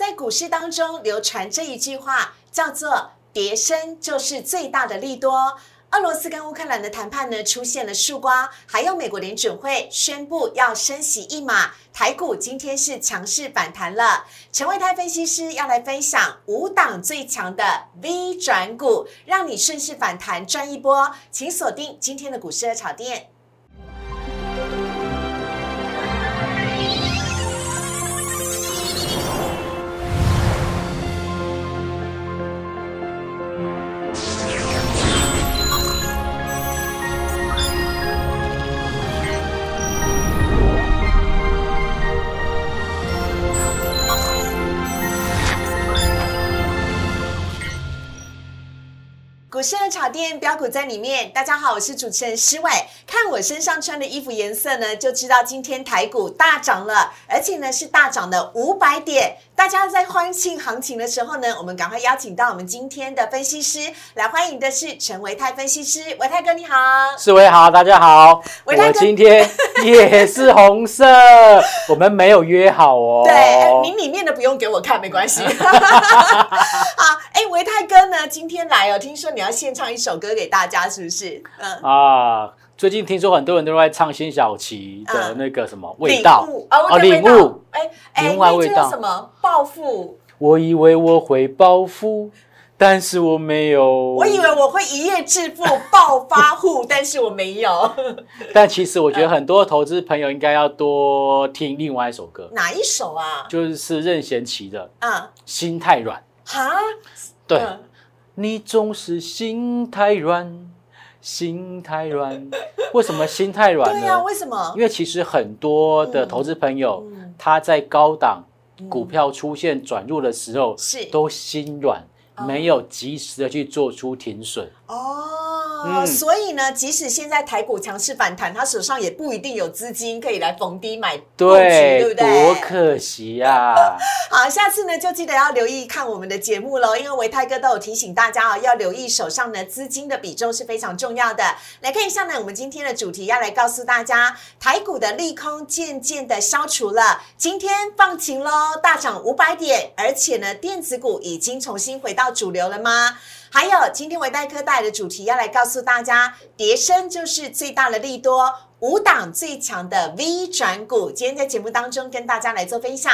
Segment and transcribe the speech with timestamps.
[0.00, 5.58] 在股市当中流传这一句话，叫做“跌升就是最大的利多”。
[5.92, 14.24] 俄罗斯跟乌克兰的谈判呢出现了曙光，还有美国联准会宣布要升息一码，台股今天是强势反弹了。
[14.50, 23.29] 陈伟泰分析师要来分享五档最强的 V 转股，让你顺势反弹赚一波，请锁定今天的股市的炒店。
[49.60, 51.30] 股市的炒店标股在里面。
[51.34, 52.70] 大家好，我是主持人施伟。
[53.06, 59.36] 看我身上穿的衣服颜色呢，就知道今天台股大涨了，而且呢是大涨了五百点。
[59.60, 66.16] 大家在欢庆行情的时候呢，我们赶快邀请到我们今天的分析师来欢迎的是陈维泰分析师。
[66.18, 66.74] 维泰哥你好，
[67.18, 68.42] 四维好，大家好。
[68.64, 69.46] 维泰哥我今天
[69.84, 71.04] 也是红色，
[71.90, 73.22] 我们没有约好哦。
[73.26, 73.34] 对，
[73.82, 75.44] 你里面的不用给我看，没关系。
[75.60, 81.42] 好，哎，维泰哥呢，今天来哦，听说你要献唱一首歌给大家，是不是？
[81.58, 81.70] 嗯。
[81.82, 87.62] 啊，最近听说很多人都在唱辛晓琪的嗯那个什么味道领悟哦，哦，领悟。
[87.72, 90.18] 哎哎，领悟的味道那叫什么暴富？
[90.38, 92.30] 我以为我会暴富，
[92.78, 94.14] 但是我没有。
[94.14, 97.70] 我以为我会一夜致富、暴发户， 但是我没有。
[98.54, 103.44] 但其实我觉得很多投资朋友应该要多听另外一首歌，哪一首啊？
[103.46, 106.18] 就是任贤齐的《啊，心太软》。
[106.50, 106.70] 哈，
[107.46, 107.78] 对，嗯
[108.36, 110.66] 你总是心太软，
[111.20, 112.50] 心太软。
[112.92, 114.00] 为什么心太软呢？
[114.00, 114.82] 对呀，为什么因？
[114.82, 118.44] 为其实很多的投资朋友，嗯他在高档
[118.88, 122.02] 股票出现转入的时候，是都心软，
[122.36, 124.68] 哦没有及时的去做出停损。
[124.86, 125.24] 哦，
[125.86, 132.44] 嗯所以呢，即使现在台股强势反弹，他手上也不一定有资金可以来逢低买布局，对不对？
[132.44, 133.74] 多可惜呀、
[134.30, 141.44] 好，下次呢就记得要留意看我们的节目喽，因为维泰哥都有提醒大家啊，要留意手上呢资金的比重是非常重要的。
[141.80, 148.50] 来看一下呢，我们今天的主题要来告诉大家，台股的利空渐渐的消除了，今天放晴喽，
[148.82, 153.18] 大涨五百点，而且呢，电子股已经重新回到主流了吗？
[153.52, 163.12] 还有，今天维代科带来的主题要来告诉大家，跌升就是最大的利多，五档最强的 V 转股，今天在节目当中跟大家来做分享。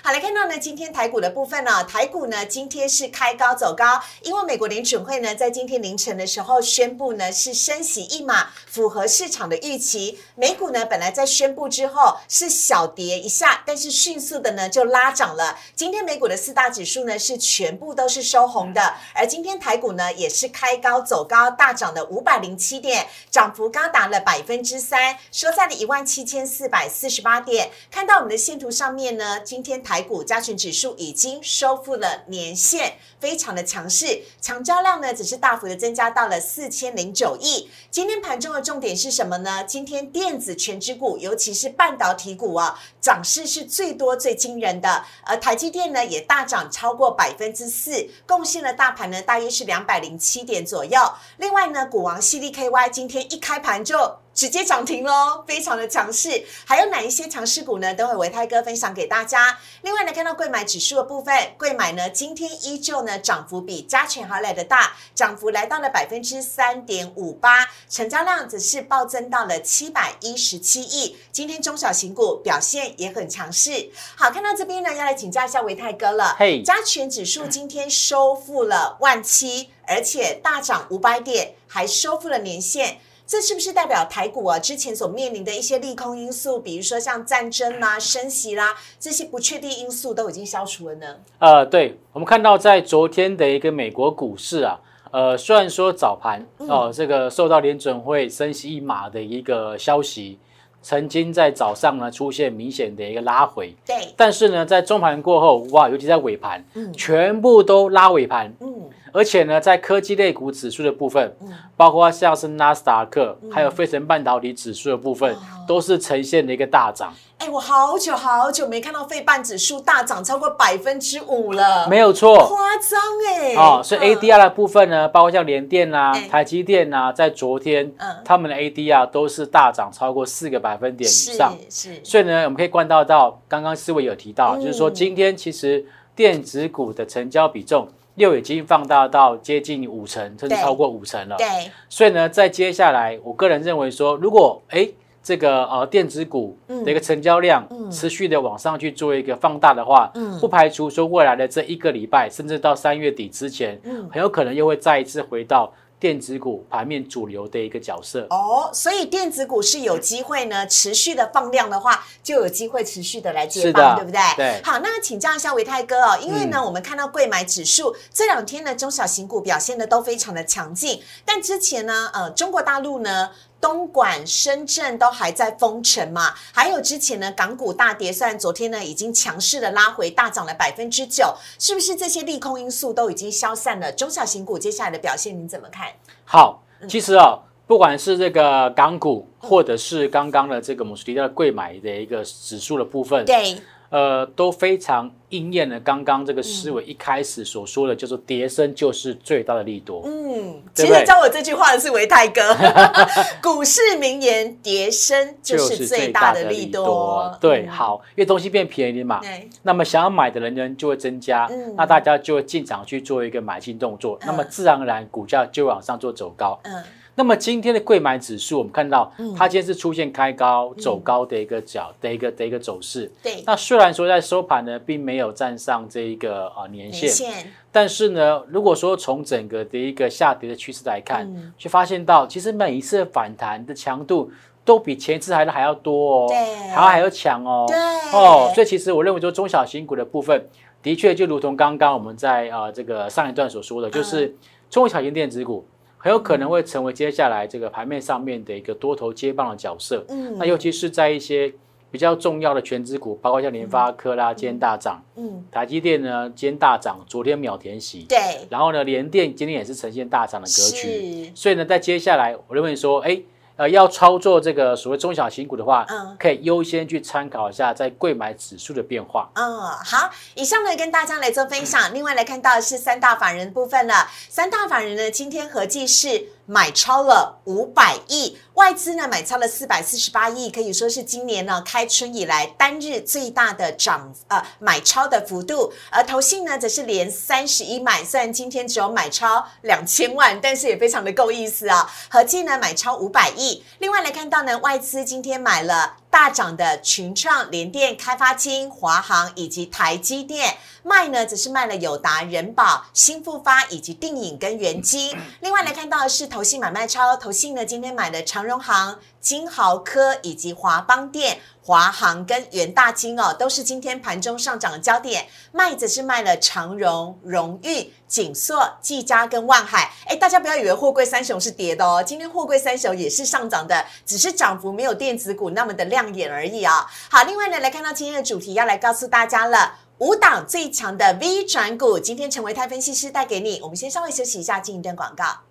[0.00, 10.20] 好，来看到呢，今天台股的部分呢、台股呢今天是开高走高，因为美国联准会呢在今天凌晨的时候宣布呢是升息一码，符合市场的预期。
[10.36, 15.58] 美股呢本来在宣布之后是小跌一下，但是迅速的呢就拉涨了。
[15.74, 27.70] 今天美股的四大指数呢是全部都是收红的，而今天台股呢也是开高走高，大涨了五百零七点，涨幅高达了百分之三，收在了一万七千四百四十八点。
[27.90, 37.70] 看到我们的线图上面呢，今天台股加权指数已经收复了年线，非常的强势，成交量呢只是大幅的增加到了四千零九亿。
[37.90, 39.62] 今天盘中的重点是什么呢？
[39.64, 45.04] 今天电子全指股，尤其是半导体股啊，涨势是最多最惊人的。
[45.24, 51.00] 而台积电呢也大涨超过百分之四，贡献了大盘呢大约是两百零七点左右。
[51.36, 56.44] 另外呢，股王系利 KY 今天一开盘就直接涨停喽，非常的强势。
[56.64, 57.92] 还有哪一些强势股呢？
[57.92, 59.58] 等会维泰哥分享给大家。
[59.82, 71.16] 另外呢，看到贵买指数的部分，贵买呢今天依旧呢涨幅比加权还来的大，涨幅来到了百分之三点五八，成交量则是暴增到了七百一十七亿。
[71.32, 73.90] 今天中小型股表现也很强势。
[74.14, 76.36] 好，看到这边呢，要来请教一下维泰哥了。
[76.38, 83.00] 嘿加权指数今天收复了万七，而且大涨五百点，还收复了年线。
[83.28, 91.16] 这是不是代表台股啊之前所面临的一些利空因素，比如说像战争啦、 升息啦这些不确定因素都已经消除了呢？
[91.38, 94.80] 呃，对，我们看到在昨天的一个美国股市啊，
[95.10, 100.38] 呃，虽然说早盘哦、这个受到联准会升息一码的一个消息，
[100.80, 106.90] 曾经在早上呢出现明显的一个拉回，对，但是呢，在中盘过后，哇，尤其在尾盘，嗯。
[106.94, 108.67] 全部都拉尾盘，嗯
[109.18, 115.38] 而且呢，在科技类股指数的部分，嗯，包括像是纳斯达克，还有费城半导体指数的部分，哦。
[115.66, 122.38] 都是呈现了一个大涨，哎，我好久好久没看到费半指数大涨超过百分之五了，没有错。
[122.46, 122.98] 夸张
[123.28, 123.54] 哎！
[123.54, 124.16] 哦，所以嗯。
[124.16, 128.16] ADR 的部分呢，包括像联电啊哎、台积电啊，在昨天嗯。
[128.24, 131.54] 他们的 ADR 都是大涨超过四个百分点以是上。
[131.68, 134.62] 是，所以呢，我们可以观察到，刚刚思维有提到，嗯。
[134.62, 135.84] 就是说今天其实
[136.16, 137.86] 电子股的成交比重
[138.18, 141.36] 又已经放大到接近五成，甚至超过五成了。
[141.36, 141.46] 对，
[141.88, 144.86] 所以呢，在接下来，我个人认为说，如果哎
[145.22, 158.26] 这个呃电子股的一个成交量嗯持续的往上去做一个放大的话，嗯不排除说未来的这一个礼拜，甚至到三月底之前，嗯很有可能又会再一次回到电子股盘面主流的一个角色。
[158.30, 164.20] 哦，所以电子股是有机会呢，持续的放量的话，就有机会持续的来接是棒，对不对？
[164.36, 173.30] 对好，那请教一下维泰哥哦，因为呢，嗯我们看到贵买指数这两天呢，中小型股表现的都非常的强劲，但之前呢，呃，中国大陆呢。
[173.60, 183.90] 东莞、深圳都还在封城嘛，还有之前呢，港股大跌，虽然昨天呢已经强势的拉回，大涨了百分之九，是不是这些利空因素都已经消散了？
[183.92, 185.88] 中小型股接下来的表现你怎么看？
[186.24, 193.60] 好，嗯其实啊、不管是这个港股，或者是刚刚的这个我们提到的贵买的一个指数的部分，对，
[193.90, 200.02] 呃，都非常应验了刚刚这个思维一开始所说的，就是跌升就是最大的利多。
[200.04, 200.86] 嗯，对对？
[200.86, 202.54] 其实教我这句话的是维泰哥，
[203.42, 207.36] 股市名言“跌升就是最大的利多”。
[207.40, 211.74] 对，嗯，好，因为东西变便宜嘛，对，那么想要买的人呢就会增加，嗯。
[211.76, 216.58] 那大家就会进场去做一个买进动作，那么自然而然股价就往上做走高。
[216.64, 216.82] 嗯，
[217.18, 219.34] 那么今天的贵买指数，我们看到嗯。
[219.34, 223.10] 它今天是出现开高走高的一个角的一个的一个走势。
[223.20, 231.52] 对，那虽然说在收盘呢，并没有站上这一个啊年年线，但是呢，如果说从整个的一个下跌的趋势来看，嗯。
[231.58, 234.30] 却发现到其实每一次的反弹的强度
[234.64, 236.36] 都比前一次还的还要多哦，对。
[236.68, 237.76] 还要还要强哦，对。
[238.12, 240.46] 哦，所以其实我认为说中小型股的部分，
[240.84, 244.32] 的确就如同刚刚我们在啊、呃这个上一段所说的，嗯就是
[244.70, 245.66] 中小型电子股
[246.08, 250.02] 很有可能会成为接下来这个盘面上面的一个多头接棒的角色。
[250.08, 250.38] 嗯。
[250.38, 251.52] 那尤其是在一些
[251.90, 258.18] 比较重要的全资股，包括像联发科啦，今天大涨，嗯，台积电呢今天大涨，昨天秒填息，对，
[258.48, 263.20] 然后呢，联电今天也是呈现大涨的格局，是，所以呢，在接下来，我认为说，哎，
[263.58, 269.28] 呃，要操作这个所谓中小型股的话，嗯可以优先去参考一下在贵买指数的变化。
[269.34, 271.92] 嗯，好，以上呢跟大家来做分享。
[271.92, 285.70] 另外来看到是三大法人部分了，三大法人呢今天合计是买超了五百亿，外资呢买超了四百四十八亿，可以说是今年呢开春以来单日最大的涨呃买超的幅度。
[285.90, 293.62] 而投信呢则是连三十一买，虽然今天只有买超两千万，但是也非常的够意思啊、合计呢买超五百亿。
[293.80, 305.16] 另外来看到呢，外资今天买了大涨的群创、联电、开发金、华航以及台积电，卖呢则是卖了友达、人保、新复发以及定影跟元晶。
[305.40, 311.38] 另外来看到的是投信买卖超，投信呢今天买了长荣航、金豪科以及华邦电。
[311.60, 315.26] 华航跟元大金哦，都是今天盘中上涨的焦点。
[315.52, 319.92] 卖子是卖了长荣、荣誉、锦硕、技嘉跟万海。
[320.06, 329.74] 哎，大家不要以为货柜三雄是跌的哦，今天货柜三雄也是上涨的，只是涨幅没有电子股那么的亮眼而已啊、好，另外呢，来看到今天的主题，要来告诉大家了。
[329.98, 333.60] 五档最强的 V 转股，今天陈维泰分析师带给你。
[333.60, 335.47] 我们先稍微休息一下，进一段广告。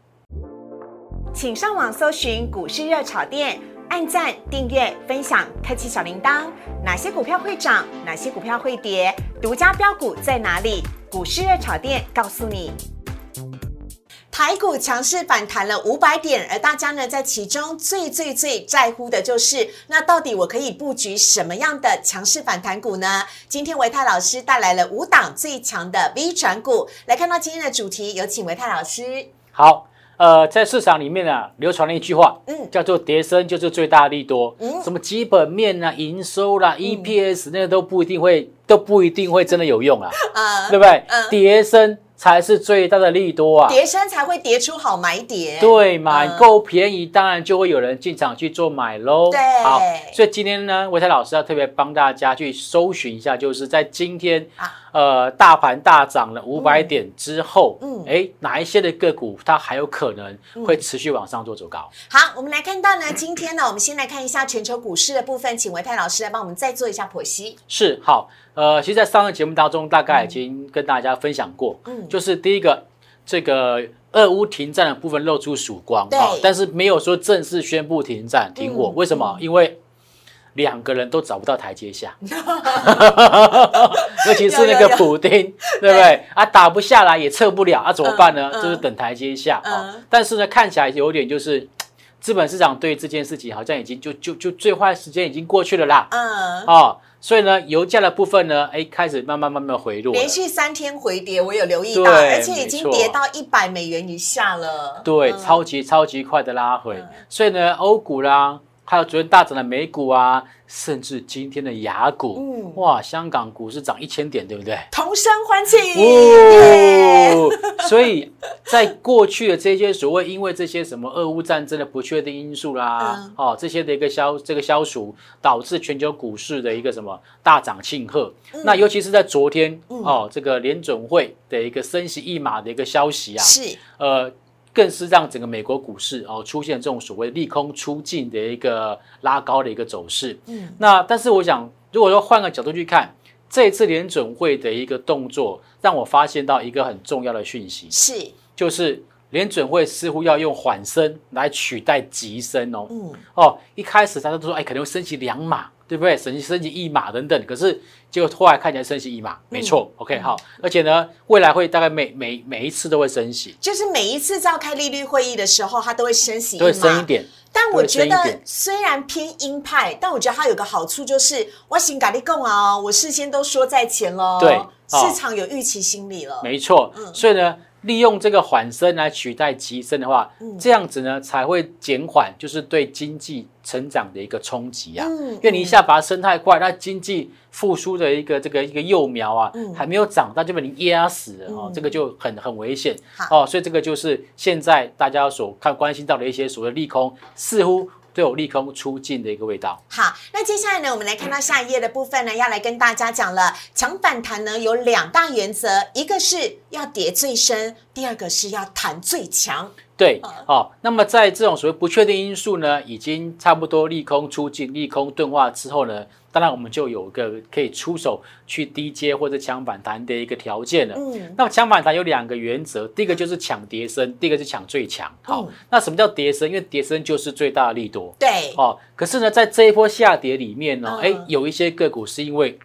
[1.38, 3.62] 请上网搜寻股市热炒店，
[3.92, 6.48] 按赞、订阅、分享，开启小铃铛。
[6.84, 7.86] 哪些股票会涨？
[8.04, 9.16] 哪些股票会跌？
[9.39, 10.81] 独家标股在哪里？
[11.12, 12.71] 股市热炒店告诉你。
[14.31, 23.23] 台股强势反弹了五百点，而大家呢在其中最最最在乎的就是，那到底我可以布局什么样的强势反弹股呢？
[23.47, 29.28] 今天维泰老师带来了五档最强的 V 转股，来看到今天的主题，有请维泰老师。
[29.52, 32.68] 好，呃，在市场里面啊，流传了一句话，嗯。
[32.71, 34.81] 叫做“跌升就是最大利多”，嗯。
[34.83, 41.04] 什么基本面啊、营收啦、EPS 那个都不一定会，都不一定会真的有用啊，啊对不对？
[41.07, 41.30] 嗯。
[41.30, 43.69] 跌升才是最大的利多啊。
[43.69, 45.59] 叠升才会叠出好买点。
[45.62, 49.30] 对嘛，嗯够便宜，当然就会有人进场去做买喽。
[49.31, 49.80] 对好，
[50.12, 61.88] 所以今天呢，维泰老师要特别帮大家去搜寻一下，就是在今天啊呃大盘大涨了五百点之后，嗯哎，哪一些的个股它还有可能会持续往上做走高？
[62.09, 67.57] 好，我们来看到呢，今天呢，我们先来看一下全球股市的部分，请维泰老师来帮我们再做一下剖析。
[67.68, 72.87] 是好，呃，其实，在上个节目当中，大概已经跟大家分享过，嗯就是第一个
[73.23, 73.83] 这个
[74.14, 79.37] 俄乌停战的部分露出曙光对啊，但是没有说正式宣布停战停火，嗯为什么？
[79.40, 79.80] 因为
[80.54, 82.18] 两个人都找不到台阶下，
[84.26, 85.30] 尤其是那个有有有普丁，
[85.80, 86.26] 对不对？
[86.33, 88.52] 啊，打不下来也撤不了，啊，怎么办呢？
[88.59, 90.04] 就是等台阶下啊嗯。
[90.09, 91.69] 但是呢，看起来有点就是
[92.19, 96.07] 资本市场对这件事情好像已经就就就最坏时间已经过去了啦。
[96.09, 100.30] 嗯，哦，所以呢，油价的部分呢，哎，开始慢慢慢慢回落了连。
[100.30, 105.02] 续三天回跌，我有留意到，而且已经跌到一百美元以下了。
[105.04, 107.07] 对，嗯超级超级快的拉回嗯。
[107.28, 112.73] 所以呢，欧股啦，还有昨天大涨的美股啊，甚至今天的雅股，嗯。
[112.77, 114.79] 哇，香港股市涨一千点，对不对？
[114.89, 115.77] 同声欢庆，
[117.35, 117.49] 哦，
[117.89, 118.31] 所以
[118.63, 123.33] 在过去的这些所谓因为这些什么俄乌战争的不确定因素啦，嗯。
[123.35, 128.33] 哦这些的一个消这个消除，导致全球股市的一个什么大涨庆贺。
[128.53, 128.61] 嗯。
[128.63, 134.31] 那尤其是在昨天、哦，这个联准会的一个升息一码的一个消息啊，是，呃。
[134.78, 140.38] 更是让整个美国股市哦出现这种所谓利空出尽的一个拉高的一个走势。
[140.46, 143.12] 嗯，那但是我想，如果说换个角度去看，
[143.50, 152.86] 这一次联准会的一个动作，让我发现到一个很重要的讯息，是，就是联准会似乎要用缓升来取代急升哦。
[152.92, 156.17] 嗯，哦，一开始大家都说，哎，可能会升起两码，对不对？
[156.17, 167.25] 升息升息一码等等，可是结果后来看起来升息一码，没错、o k 好，而且呢，未来会大概每每每一次都会升息，就是每一次召开利率会议的时候，它都会升息都会码升一点。
[167.51, 174.69] 但我觉得虽然偏鹰派，但我觉得它有个好处就是，我先跟你讲啊，哦我事先都说在前喽，对哦。
[174.89, 177.13] 市场有预期心理了，没错，嗯。
[177.13, 185.07] 所以呢，利用这个缓升来取代急升的话，嗯这样子呢才会减缓就是对经济成长的一个冲击啊。
[185.07, 192.96] 嗯因为你一下把它升太快，那经济复苏的一个这个一个幼苗啊，嗯还没有长大就被你压死了哦嗯，这个就很很危险
[193.30, 193.46] 哦。
[193.46, 199.80] 所以这个就是现在大家所看关心到的一些所谓利空，似乎都有利空出尽的一个味道。
[199.88, 209.71] 好，那接下来呢，我们来看到下一页的部分呢，要来跟大家讲了，强反弹呢有两大原则，一个是要跌最深，第二个是要弹最强。
[209.97, 220.94] 对好，哦，那么在这种所谓不确定因素呢，已经差不多利空出尽、利空钝化之后呢，当然我们就有个可以出手去低接或者抢反弹的一个条件了。
[220.95, 225.11] 嗯，那么抢反弹有两个原则，第一个就是抢跌升，第一个是抢最强。
[225.23, 226.47] 好，嗯那什么叫跌升？
[226.47, 228.16] 因为跌升就是最大的利多。
[228.19, 232.59] 对，哦，可是呢，在这一波下跌里面呢，嗯哎、有一些个股是因为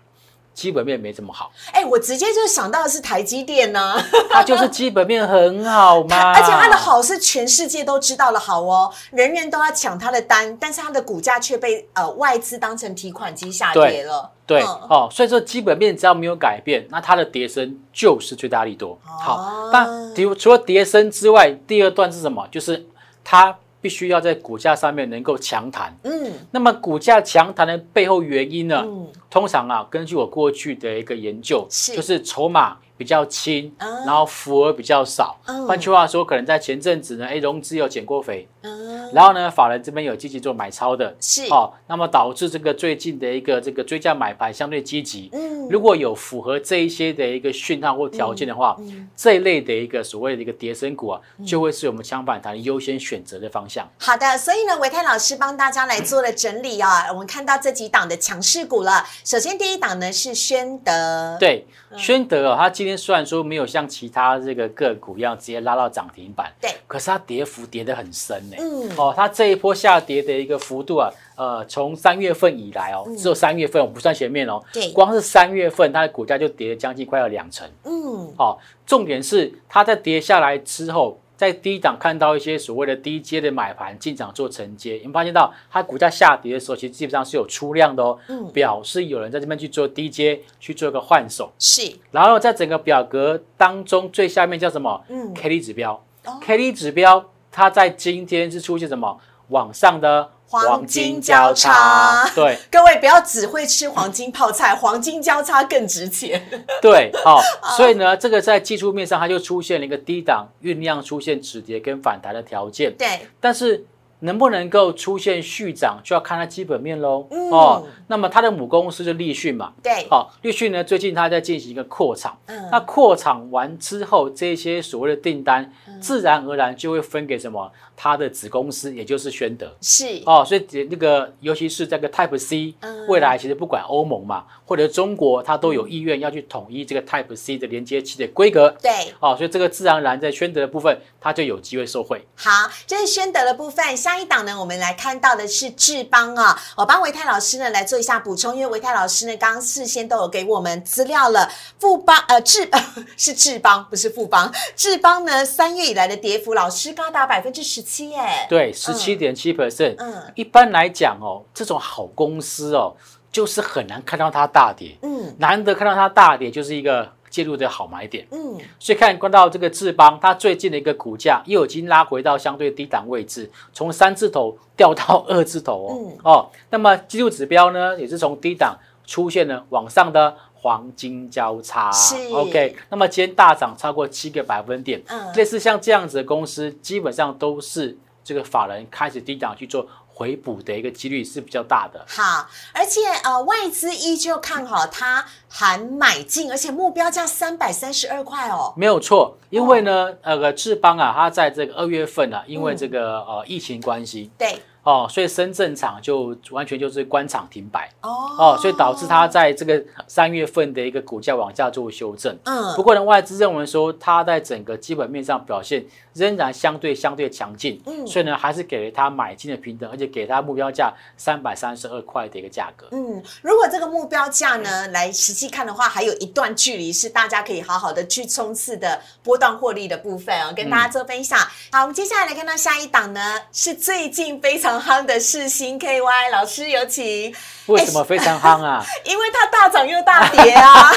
[0.55, 3.95] 基本面没这么好，哎，我直接就想到的是台积电呢、
[4.31, 14.31] 它就是基本面很好嘛，而且它的好是全世界都知道的好哦，人人都要抢它的单，但是它的股价却被呃外资当成提款机下跌了。
[14.45, 18.99] 对，嗯哦，所以说基本面只要没有改变，那它的跌升就是最大利多。
[19.07, 22.47] 哦好，那比如除了跌升之外，第二段是什么？
[22.51, 22.87] 就是
[23.25, 25.95] 它必须要在股价上面能够强弹。
[26.05, 28.83] 嗯那么股价强弹的背后原因呢？
[28.87, 35.37] 嗯，通常啊，根据我过去的一个研究，是就是筹码比较轻，啊然后浮额比较少。
[35.47, 45.29] 嗯换句话说，可能在前阵子呢，哎，融资有减过肥，嗯，然后呢，法人这边有积极做买超的，是哦，那么导致这个最近的一个这个追加买盘相对积极。
[45.33, 53.89] 嗯如果有符合这一些的一个讯号或条件的话，嗯这一类的一个所谓的一个跌升股啊，就会是我们强反弹优先选择的方向。
[53.99, 57.11] 好的，所以呢，维泰老师帮大家来做了整理啊。
[57.11, 59.05] 我们看到这几档的强势股了。
[59.25, 61.67] 首先第一档呢是宣德，，对，
[61.97, 68.57] 宣德哦，它今天虽然说没有像其他这个个股一样直接拉到涨停板，对，可是它跌幅跌得很深呢。
[68.59, 68.91] 嗯。
[68.97, 74.93] 哦，它这一波下跌的一个幅度啊，呃，从三月份以来哦，只有三月份，我不算前面哦，嗯对。
[74.93, 77.69] 光是三月份它的股价就跌了将近快要两成。
[77.85, 91.51] 嗯，哦，重点是它在跌下来之后，在低档看到一些所谓的低阶的买盘进场做承接，你们发现到它股价下跌的时候，其实基本上是有出量的哦，嗯表示有人在这边去做低阶，去做一个换手。
[91.59, 91.83] 是，
[92.13, 95.03] 然后在整个表格当中最下面叫什么？
[95.09, 95.95] 嗯 K D 指标、
[96.27, 99.19] 哦 k D 指标它在今天是出现什么？
[99.53, 106.43] 往上的黄金交叉对 各位不要只会吃黄金泡菜，黄金交叉更值钱。
[106.81, 107.41] 对，好、
[107.77, 112.93] 所以呢，这个在技术面上它就出现了一个低档酝酿出现止跌跟反弹的条件。
[112.99, 113.87] 对，但是
[114.21, 117.27] 能不能够出现续涨，就要看它基本面喽。
[117.31, 119.73] 嗯哦，那么它的母公司就立讯嘛。
[119.83, 127.73] 对，好、立讯呢最近它在进行一个扩厂，嗯那扩厂完之后，这些所谓的订单，嗯自然而然就会分给什么？
[128.03, 129.73] 它的子公司，也就是宣德。
[129.81, 138.75] 是，哦，所以那个尤其是这个 Type C，、嗯未来其实不管欧盟嘛，或者中国，它都有意愿要去统一这个 Type C 的连接器的规格。
[138.83, 138.91] 对。
[139.21, 142.25] 哦，所以这个自然而然在宣德的部分，它就有机会受惠。
[142.35, 143.97] 好，这是宣德的部分。
[143.97, 146.61] 下一档呢，我们来看到的是智邦啊。
[146.77, 151.49] 我帮维泰老师呢来做一下补充，因为维泰老师呢刚刚事先都有给我们资料了。
[151.79, 152.69] 富邦呃智
[153.17, 154.53] 是智邦，不是富邦。
[154.77, 158.19] 智邦呢三月以来的跌幅，老师高达百分之十七耶。
[158.49, 159.97] 对，十七点七 percent。
[159.99, 162.95] 嗯一般来讲哦，这种好公司哦，
[163.31, 168.27] 就是很难看到它大跌，嗯难得看到它大跌，就是一个介入的好买点。
[168.31, 175.91] 嗯，所以看关到这个智邦，它最近的一个股价又已经拉回到相对低档位置，从三字头掉到二字头哦。
[175.95, 181.91] 嗯哦，那么技术指标呢，也是从低档出现了往上的黄金交叉。
[181.91, 192.05] 是 OK，那么今天大涨超过七个百分点，嗯类似像这样子的公司，基本上都是这个法人开始低档去做回补的一个几率是比较大的。
[192.07, 198.73] 好，而且呃，外资依旧看好它含买进，而且目标价三百三十二块哦。
[198.77, 207.89] 没有错，因为呢，呃，智邦啊，它在这个二月份啊，因为这个、呃疫情关系对，哦，所以深圳厂就完全就是关厂停摆。
[208.01, 208.11] 哦。
[208.39, 212.37] 哦，所以导致它在这个三月份的一个股价往下做修正。
[212.45, 212.75] 嗯。
[212.75, 215.85] 不过呢，外资认为说它在整个基本面上表现
[216.15, 222.87] 仍然相对相对强劲，嗯所以呢，还是给了他买进的平等，而且给他目标价三百三十二块的一个价格。
[222.93, 231.39] 嗯，如果这个目标价呢来实际看的话，还有一段距离是大家可以好好的去冲刺的波段获利的部分哦，跟大家做分享。
[231.71, 237.35] 好，我们接下来来看到下一档呢，是最近非常夯的世新 KY，老师有请，
[237.67, 238.85] 为什么非常夯啊？
[239.05, 240.91] 因为它大涨又大跌啊，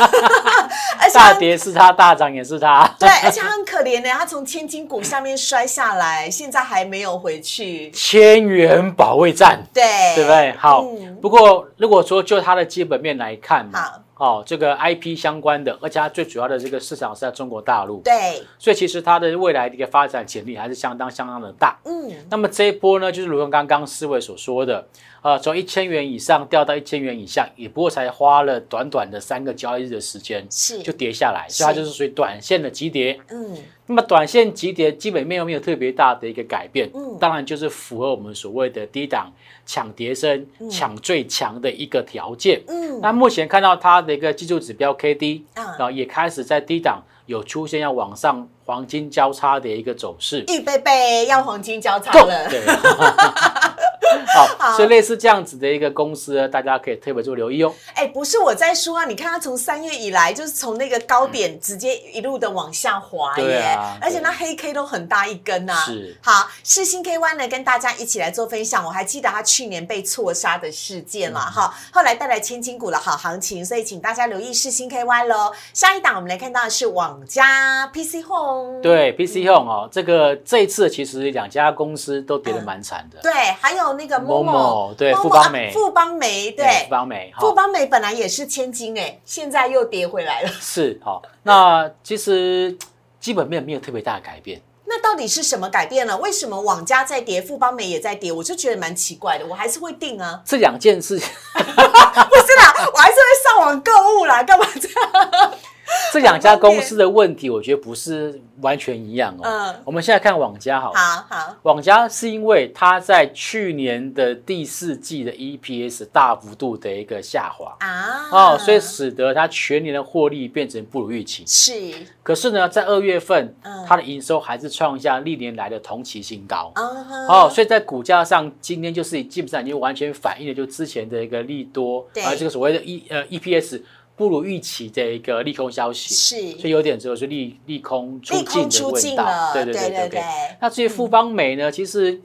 [1.00, 2.86] 而且大跌是它，大涨也是它。
[3.00, 9.64] 对，而且它很可怜呢，它从千金股下面摔下来，现在还没有回去，千元保卫战。
[9.72, 9.84] 对，
[10.16, 10.52] 对不对？
[10.58, 13.80] 好，嗯不过如果说就它的基本面来看嘛，
[14.16, 21.78] 好，哦，这个 IP 相关的，而且它最主要的这个市场是在中国大陆，对，所以其实它的未来的一个发展潜力还是相当相当的大。
[21.86, 24.88] 嗯，那么这一波呢，就是如同刚刚思维所说的，
[25.25, 33.20] 呃，从一千元以上掉到一千元以下，也不过才花了短短的三个交易日的时间是，就跌下来，所以它就是属于短线的急跌。
[33.32, 39.34] 嗯，那么短线急跌基本面又没有特别大的一个改变，嗯当然就是符合我们所谓的低档
[39.65, 42.62] 抢跌升、抢最强的一个条件。
[42.67, 50.44] 嗯，那目前看到它的一个技术指标 K D 嗯啊，也开始在低档有出现要往上黄金交叉的一个走势。
[50.50, 52.61] 预备备要黄金交叉了，对
[54.60, 57.74] 好，所以类似这样子的一个公司呢，大家可以特别做留意哦。
[57.96, 68.86] 哎，不是我在说啊，你看它从三月以来，就是从那个高点直接一路的往下滑耶，啊而且那黑 K 都很大一根呐、是好，世新 KY 呢，跟大家一起来做分享。
[68.86, 75.51] 我还记得它去年被错杀的事件嗯了哈，后来带来千金股的好行情，所以请大家留意世新 KY 喽。
[75.74, 83.20] 下一档我们来看到的是网家 PC Home，对，PC Home 哦，这个这一次其实两家公司都跌得蛮惨的。
[83.22, 90.50] 对，还有那个 Momo，Momo，对 Momo，富邦美啊富邦美，对，富邦美哈富邦美本来也是千金哎，现在又跌回来了。
[90.61, 92.77] 是好，那其实
[93.20, 94.61] 基本面没有特别大的改变。
[94.87, 96.15] 那到底是什么改变了？
[96.20, 98.31] 为什么网家在跌，富邦美也在跌？
[98.31, 99.46] 我就觉得蛮奇怪的。
[99.46, 105.53] 我还是会定啊，这两件事， 不是啦，我还是会上网购物啦，干嘛这样？
[106.12, 109.42] 这两家公司的问题， 我觉得不是完全一样哦。
[109.44, 109.76] 嗯。
[109.86, 117.76] 我们现在看网家好了，好好，网家是因为它在去年的第四季的 EPS 大幅度的一个下滑。
[117.80, 121.44] 啊，哦，所以使得它全年的获利变成不如预期。
[121.46, 121.74] 是，
[122.24, 126.72] 可是呢，在二月份嗯，它的营收还是创下历年来的同期新高。
[127.28, 132.24] 哦，所以在股价上，今天就是基本上已经完全反映了就之前的一个利多，对。
[132.24, 133.82] 啊，这个所谓的 E 呃 EPS
[134.16, 136.51] 不如预期的一个利空消息，是。
[136.60, 140.24] 所以有点只有是利利空出利尽的味道，对对对对对对。
[140.62, 142.22] 那至于富邦美呢，其实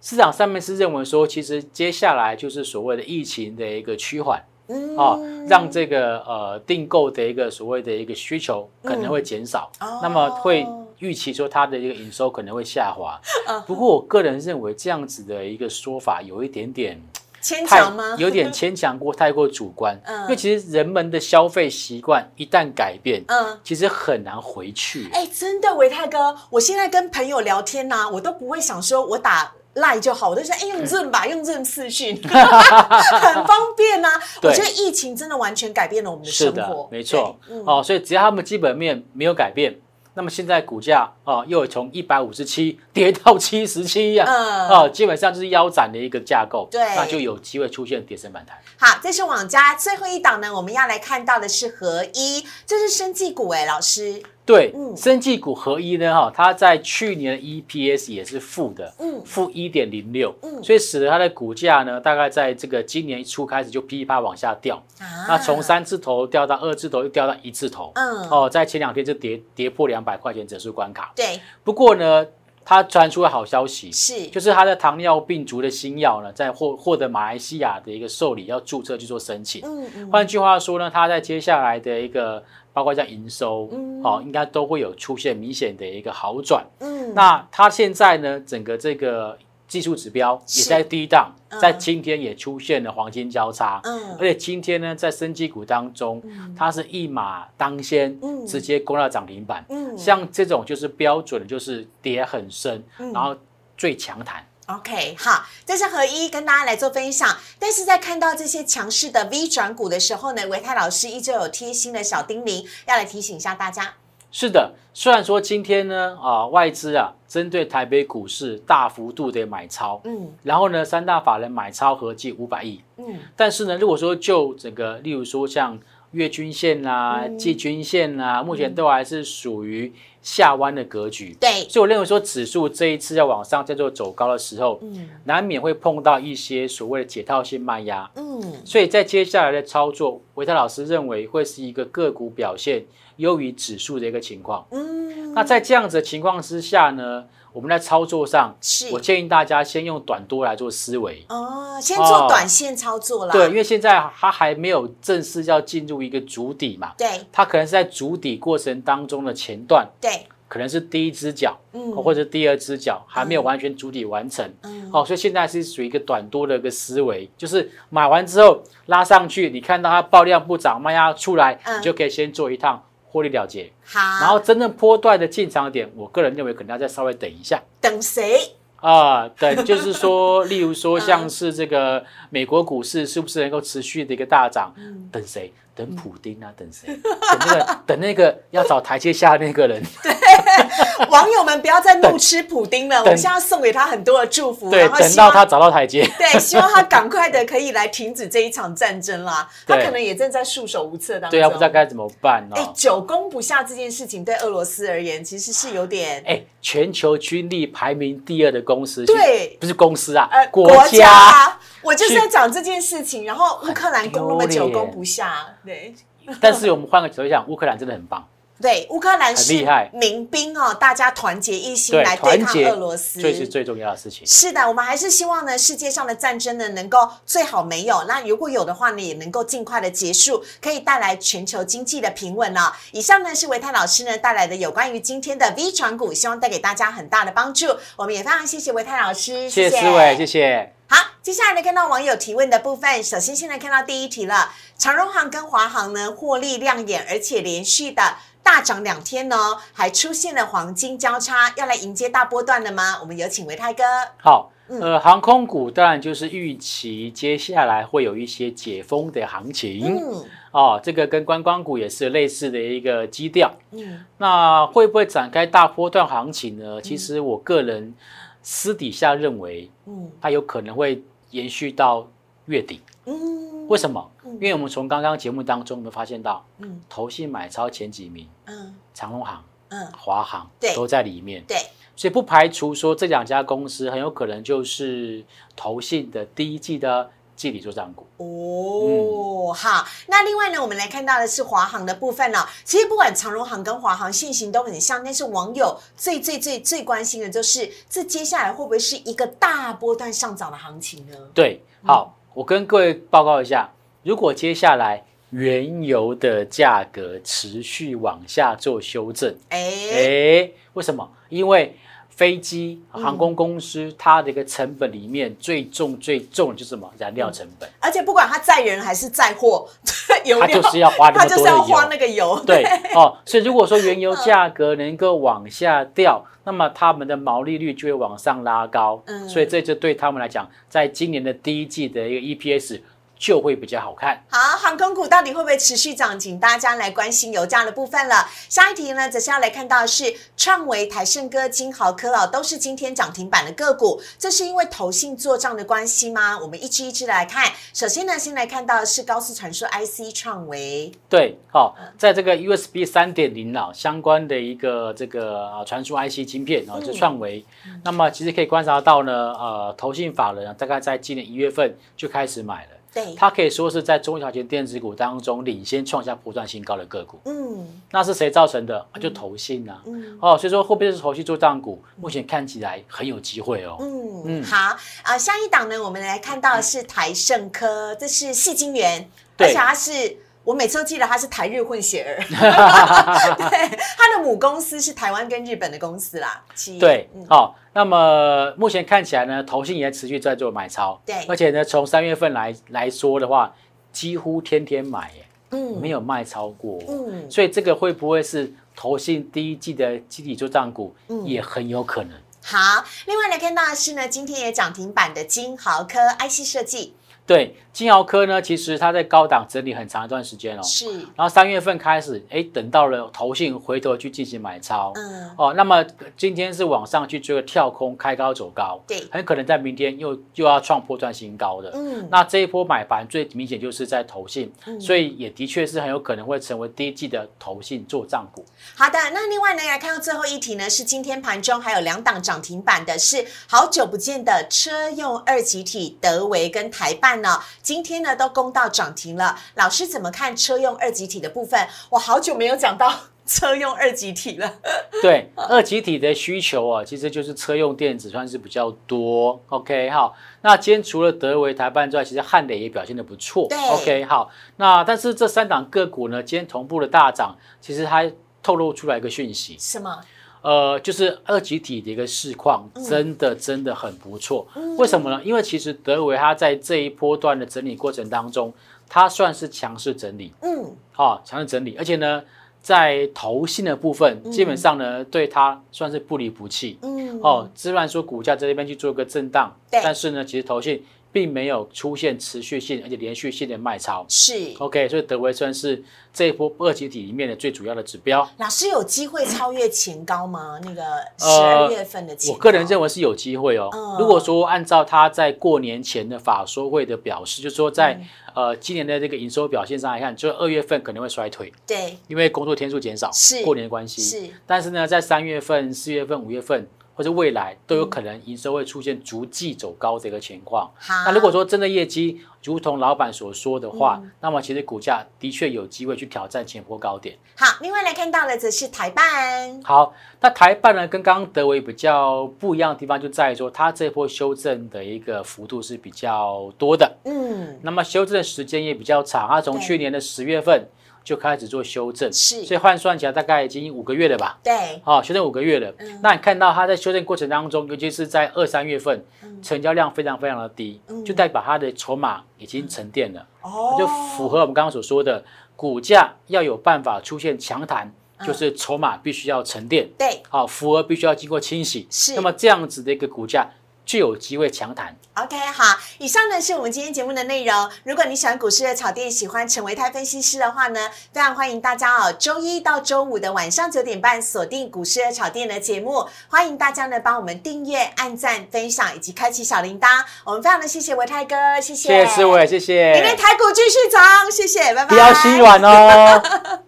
[0.00, 4.96] 市场上面是认为说，其实接下来就是所谓的疫情的一个趋缓嗯。
[4.96, 5.16] 啊，
[5.48, 10.00] 让这个呃订购的一个所谓的一个需求可能会减少，哦。
[10.02, 10.66] 那么会
[10.98, 13.20] 预期说它的一个营收可能会下滑。
[13.46, 13.62] 嗯。
[13.66, 17.00] 不过我个人认为这样子的一个说法有一点点
[17.40, 18.14] 牵太强吗？
[18.18, 19.98] 有点牵强过，太过主观。
[20.04, 23.58] 嗯因为其实人们的消费习惯一旦改变，嗯。
[23.64, 25.08] 其实很难回去。
[25.12, 34.08] 哎，真的，维泰哥，我现在跟朋友聊天呐、我都不会想说我打赖就好，我都说哎用 Zoom 吧，用 Zoom 视讯， 很方便呐、
[34.42, 37.56] 我对觉得疫情真的完全改变了我们的生活，，没错对。
[37.56, 39.78] 嗯哦，所以只要他们基本面没有改变，
[40.18, 44.68] 那么现在股价啊又从一百五十七跌到七十七呀，嗯。
[44.68, 46.80] 哦，基本上就是腰斩的一个架构，对。
[46.96, 48.58] 那就有机会出现跌升反弹。
[48.76, 54.96] 好，这是网家最后一档呢，我们要来看到的是合一，这是生技股哎，老师，对，嗯。
[54.96, 59.20] 生技股合一呢，哈，它在去年的 EPS 也是负的，嗯。
[59.26, 60.64] 负一点零六，嗯。
[60.64, 65.28] 所以使得它的股价呢，大概在这个今年一初开始就噼里啪往下掉，啊。
[65.28, 68.28] 那从三字头掉到二字头，又掉到一字头，嗯。
[68.30, 71.12] 哦，在前两天就跌跌破两百块钱整数关卡。
[71.14, 72.26] 对，不过呢，
[72.64, 79.60] 它传出了好消息，是，就是它的糖尿病族的新药呢，在获获得马来西亚的一个受理，要注册去做申请。
[79.62, 82.42] 嗯嗯，换句话说呢，它在接下来的一个
[82.78, 84.00] 包括像营收，嗯。
[84.04, 86.64] 哦，应该都会有出现明显的一个好转。
[86.78, 89.36] 嗯，那它现在呢，整个这个
[89.66, 93.80] 技术指标也在低档嗯，在今天也出现了黄金交叉。
[93.82, 94.12] 嗯。
[94.12, 96.22] 而且今天呢，在生技股当中，
[96.56, 98.46] 它是一马当先，嗯。
[98.46, 99.64] 直接攻到涨停板。
[99.68, 99.98] 嗯。
[99.98, 103.12] 像这种就是标准的，就是跌很深，嗯。
[103.12, 103.34] 然后
[103.76, 104.46] 最强弹。
[104.68, 107.26] OK，好，这是合一跟大家来做分享。
[107.58, 113.94] 但是在看到这些强势的 V 转股的时候呢，维泰老师依旧有贴心的小叮咛，要来提醒一下大家。
[114.30, 131.36] 是的，虽然说今天呢，啊，外资啊，针对台北股市大幅度的买超，嗯然后呢，三大法人买超合计五百亿，嗯但是呢，如果说就整个，例如说像月均线啦、嗯季均线啦，目前都还是属于下弯的格局。
[131.40, 138.10] 对，所以我认为说，指数这一次要往上在做走高的时候，嗯难免会碰到一些所谓的解套性卖压。
[138.16, 138.26] 嗯
[138.64, 142.84] 所以在接下来的操作，维泰老师认为会是一个个股表现
[143.16, 144.66] 优于指数的一个情况。
[144.70, 147.26] 嗯，那在这样子的情况之下呢，
[147.58, 148.88] 我们在操作上，是。
[148.92, 151.26] 我建议大家先用短多来做思维。
[151.28, 153.32] 哦，先做短线操作啦。
[153.32, 157.08] 对，因为现在它还没有正式要进入一个主底嘛，对。
[157.32, 161.90] 它可能是在主底过程当中的前段，对，可能是第一只脚，嗯。
[161.96, 164.48] 或者第二只脚还没有完全主底完成。
[164.62, 164.88] 嗯。
[164.92, 171.80] 哦，所以现在是属于一个短多的一个思维，就是买完之后拉上去，你看到它爆量不涨，卖压出来，嗯。
[171.80, 173.72] 你就可以先做一趟获利了结。
[173.84, 178.38] 好，然后真正波段的进场点，我个人认为可能要再稍微等一下等谁？
[178.76, 184.72] 啊，等 就是说，例如嗯说像是这个美国股市是不是能够持续的一个大涨？
[184.76, 185.52] 嗯等谁？
[185.74, 186.52] 等普丁啊？
[186.56, 186.86] 等谁？
[186.88, 189.82] 等那个等那个要找台阶下那个人。
[191.10, 196.08] 网友们不要再怒吃普丁了，我们现在要送给他很多的祝福，对，然后等到他找到台阶。
[196.18, 199.48] 对，希望他赶快的可以来停止这一场战争啦。
[199.66, 201.30] 他可能也正在束手无策当中。
[201.30, 202.72] 对啊，不知道该怎么办哎，哦。
[202.74, 211.10] 久攻不下这件事情对俄罗斯而言，其实是有点哎，全球军力排名第二的公司，对不是公司啊，呃国家家。
[211.10, 211.60] 啊。
[211.80, 215.94] 我就是在讲这件事情，然后乌克兰攻那么久攻不下，对
[216.40, 218.26] 但是我们换个角度想，乌克兰真的很棒，
[218.60, 224.26] 对，乌克兰是民兵哦，大家团结一心对，来对抗俄罗斯，这是最重要的事情。
[224.26, 232.72] 是的，我们还是希望呢，世界上的战争呢能够最好没有，那如果有的话呢，也能够尽快的结束，可以带来全球经济的平稳哦。
[232.90, 237.66] 以上呢是维泰老师呢带来的有关于今天的 V 传股，希望带给大家很大的帮助。
[237.96, 240.74] 我们也非常谢谢维泰老师，谢谢思伟，谢谢。
[240.88, 244.50] 好，接下来呢，看到网友提问的部分，首先先来看到第一题了。
[244.78, 248.16] 长荣航跟华航呢获利亮眼，而且连续的
[248.48, 249.36] 大涨两天呢，
[249.74, 252.98] 还出现了黄金交叉，要来迎接大波段了吗？
[252.98, 253.84] 我们有请维泰哥。
[254.16, 263.52] 好，嗯呃，航空股当然就是预期接下来会有一些解封的行情、嗯哦，这个跟观光股也是类似的一个基调。
[263.72, 266.80] 嗯那会不会展开大波段行情呢？
[266.80, 267.94] 其实我个人
[268.42, 272.08] 私底下认为，嗯它有可能会延续到
[272.46, 272.80] 月底。
[273.04, 274.10] 嗯为什么？
[274.24, 281.44] 因为我们从刚刚节目当中，我们发现到，嗯投信买超前几名，嗯长隆行、嗯，华航对都在里面。
[281.46, 281.56] 对，
[281.94, 288.06] 所以不排除说这两家公司很有可能就是投信的第一季的季底做账股。
[288.16, 301.16] 哦，好，那另外呢，我们来看到的是华航的部分了、其实不管长荣航跟华航现行都很像，但是网友最最最最关心的就是，这接下来会不会是一个大波段上涨的行情呢？
[301.32, 303.68] 对，好，我跟各位报告一下，
[304.04, 311.10] 如果接下来原油的价格持续往下做修正，哎、诶，为什么？
[311.30, 311.74] 因为
[312.18, 313.00] 飞机嗯。
[313.00, 316.92] 航空公司它的一个成本里面最重最重的就是什么？
[316.98, 319.68] 燃料成本，而且不管它载人还是载货，
[320.26, 321.58] 油它就是要花那它就是么多的油。
[321.58, 322.64] 要花那个油，对
[322.96, 329.28] 哦，所以如果说原油价格能够往下掉，那么他们的毛利率就会往上拉高，嗯。
[329.28, 332.80] 所以这就对他们来讲，在今年的第一季的一个 EPS
[333.18, 334.22] 就会比较好看。
[334.28, 336.18] 好，航空股到底会不会持续涨？
[336.18, 338.28] 请大家来关心油价的部分了。
[338.48, 344.00] 下一题呢，则是要来看到是创维、台盛哥、金豪科哦，都是今天涨停板的个股。
[344.18, 346.38] 这是因为投信做账的关系吗？
[346.38, 347.52] 我们一支一支的来看。
[347.74, 357.44] 首先呢，先来看到的是高速传输 IC 创维，对，好、在这个 USB 三点零啊相关的一个这个啊传输 IC 晶片啊，就创维，
[357.84, 362.77] 那么其实可以观察到呢，呃，投信法人啊，大概在今年一月份就开始买了。
[363.04, 367.18] 对，它可以说是在中小型电子股当中领先创下波段新高的个股。
[367.24, 368.78] 嗯那是谁造成的？
[368.92, 369.82] 啊就投信啊。
[369.86, 371.82] 嗯哦，所以说会不会是投信做账股？
[371.96, 373.76] 目前看起来很有机会哦。
[373.80, 379.08] 嗯，嗯好啊、下一档呢，我们来看到的是台盛科，这是细晶圆，
[379.38, 380.16] 而且它是。
[380.48, 386.42] 我每次都记得他是台日混血儿， 对，他的母公司是台湾跟日本的公司啦。
[386.80, 391.14] 对嗯，好、那么目前看起来呢，投信也持续在做买超，对。
[391.28, 393.54] 而且呢，从三月份来来说的话，
[393.92, 395.78] 几乎天天买，耶，嗯。
[395.78, 401.26] 没有卖超过，嗯，所以这个会不会是投信第一季的集体做账股，嗯。
[401.26, 402.12] 也很有可能。
[402.42, 402.82] 好。
[403.04, 406.94] 另外来看到的是呢，今天也涨停板的金豪科 IC 设计
[407.28, 415.84] 对，金豪科呢，其实它在高档整理很长一段时间哦，是，然后三月份开始，哎，等到了投信回头去进行买超，嗯，哦，那么
[416.16, 421.70] 今天是往上去做个跳空，开高走高，对，很可能在明天又又要创破断新高的。
[421.74, 424.80] 嗯，那这一波买盘最明显就是在投信，嗯。
[424.80, 428.42] 所以也的确是很有可能会成为第一季的投信做账股。
[428.74, 439.38] 好的，那另外呢，来看到最后一题呢，是今天盘中还有两档涨停板的，是好久不见的车用二级体德维跟台办呢，今天呢都攻到涨停了。
[439.54, 441.66] 老师怎么看车用二级体的部分？
[441.90, 442.92] 我好久没有讲到
[443.26, 444.54] 车用二级体了。
[445.02, 449.40] 对，二级体的需求啊，其实就是车用电子算是比较多。
[449.48, 453.46] OK，好，那今天除了德维、台办之外，其实汉磊也表现的不错。
[453.48, 458.10] 对 OK，好，那但是这三档个股呢，今天同步的大涨，其实它
[458.42, 460.00] 透露出来一个讯息，什么？
[460.48, 464.48] 呃，就是二级体的一个市况真的真的很不错。
[464.78, 465.20] 为什么呢？
[465.22, 468.50] 因为其实德维它在这一波段的整理过程当中，
[468.88, 472.22] 它算是强势整理，嗯，啊，强势整理，而且呢，
[472.62, 476.78] 在投信的部分，基本上呢，对它算是不离不弃。
[476.80, 480.82] 嗯，哦，虽然说股价在这边去做个震荡，但是呢，其实投信
[481.12, 484.04] 并没有出现持续性而且连续性的卖超。
[484.08, 484.52] 是。
[484.58, 488.28] OK，所以德维算是这一波二级体里面的最主要的指标。
[488.38, 490.58] 老师有机会超越前高吗？
[490.62, 490.82] 那个
[491.18, 493.68] 十呃二月份的前高、我个人认为是有机会哦。
[493.72, 504.00] 嗯如果说按照他在过年前的法说会的表示，就是说在、嗯呃今年的这个营收表现上来看，就二月份可能会衰退，对因为工作天数减少，是过年的关系。
[504.00, 510.68] 是但是呢，在三月份、四月份、五月份或者未来都有可能营收会出现逐季走高的一个情况。
[510.76, 517.16] 好，那如果说真的业绩如同老板所说的话，嗯那么其实股价的确有机会去挑战前波高点。
[517.36, 530.66] 好，另外来看到的则是台办，好，那台办呢，跟刚刚德维比较不一样的地方就在于说，它这波修正的一个幅度是比较多的，嗯，那么修正的时间也比较长，它从去年的十月份
[531.04, 532.44] 就开始做修正，是。
[532.44, 534.38] 所以换算起来大概已经五个月了吧。
[534.42, 535.72] 对，好、修正五个月了。
[535.78, 536.00] 嗯。
[536.02, 539.04] 那你看到它在修正过程当中，尤其是在二三月份，
[539.42, 541.04] 成交量非常非常的低，嗯。
[541.04, 543.76] 就代表它的筹码已经沉淀了，哦。
[543.78, 545.24] 就符合我们刚刚所说的，
[545.56, 548.26] 股价要有办法出现强弹，嗯。
[548.26, 550.22] 就是筹码必须要沉淀，对。
[550.28, 552.14] 好、符合必须要经过清洗，是。
[552.14, 553.48] 那么这样子的一个股价
[553.88, 554.94] 就有机会强弹。
[555.14, 557.70] OK，好，以上呢是我们今天节目的内容。
[557.84, 566.06] 如果你喜欢股市的炒店，喜欢陈维泰分析师的话呢，非常欢迎大家哦，周一到周五的晚上九点半锁定股市的炒店的节目。
[566.28, 569.88] 欢迎大家呢帮我们订阅、按赞、分享以及开启小铃铛。
[570.24, 572.92] 我们非常的谢谢维泰哥，谢谢，谢谢思伟，谢谢。
[572.92, 574.86] 明天台股继续涨，谢谢，拜拜。
[574.86, 576.60] 不要心软哦。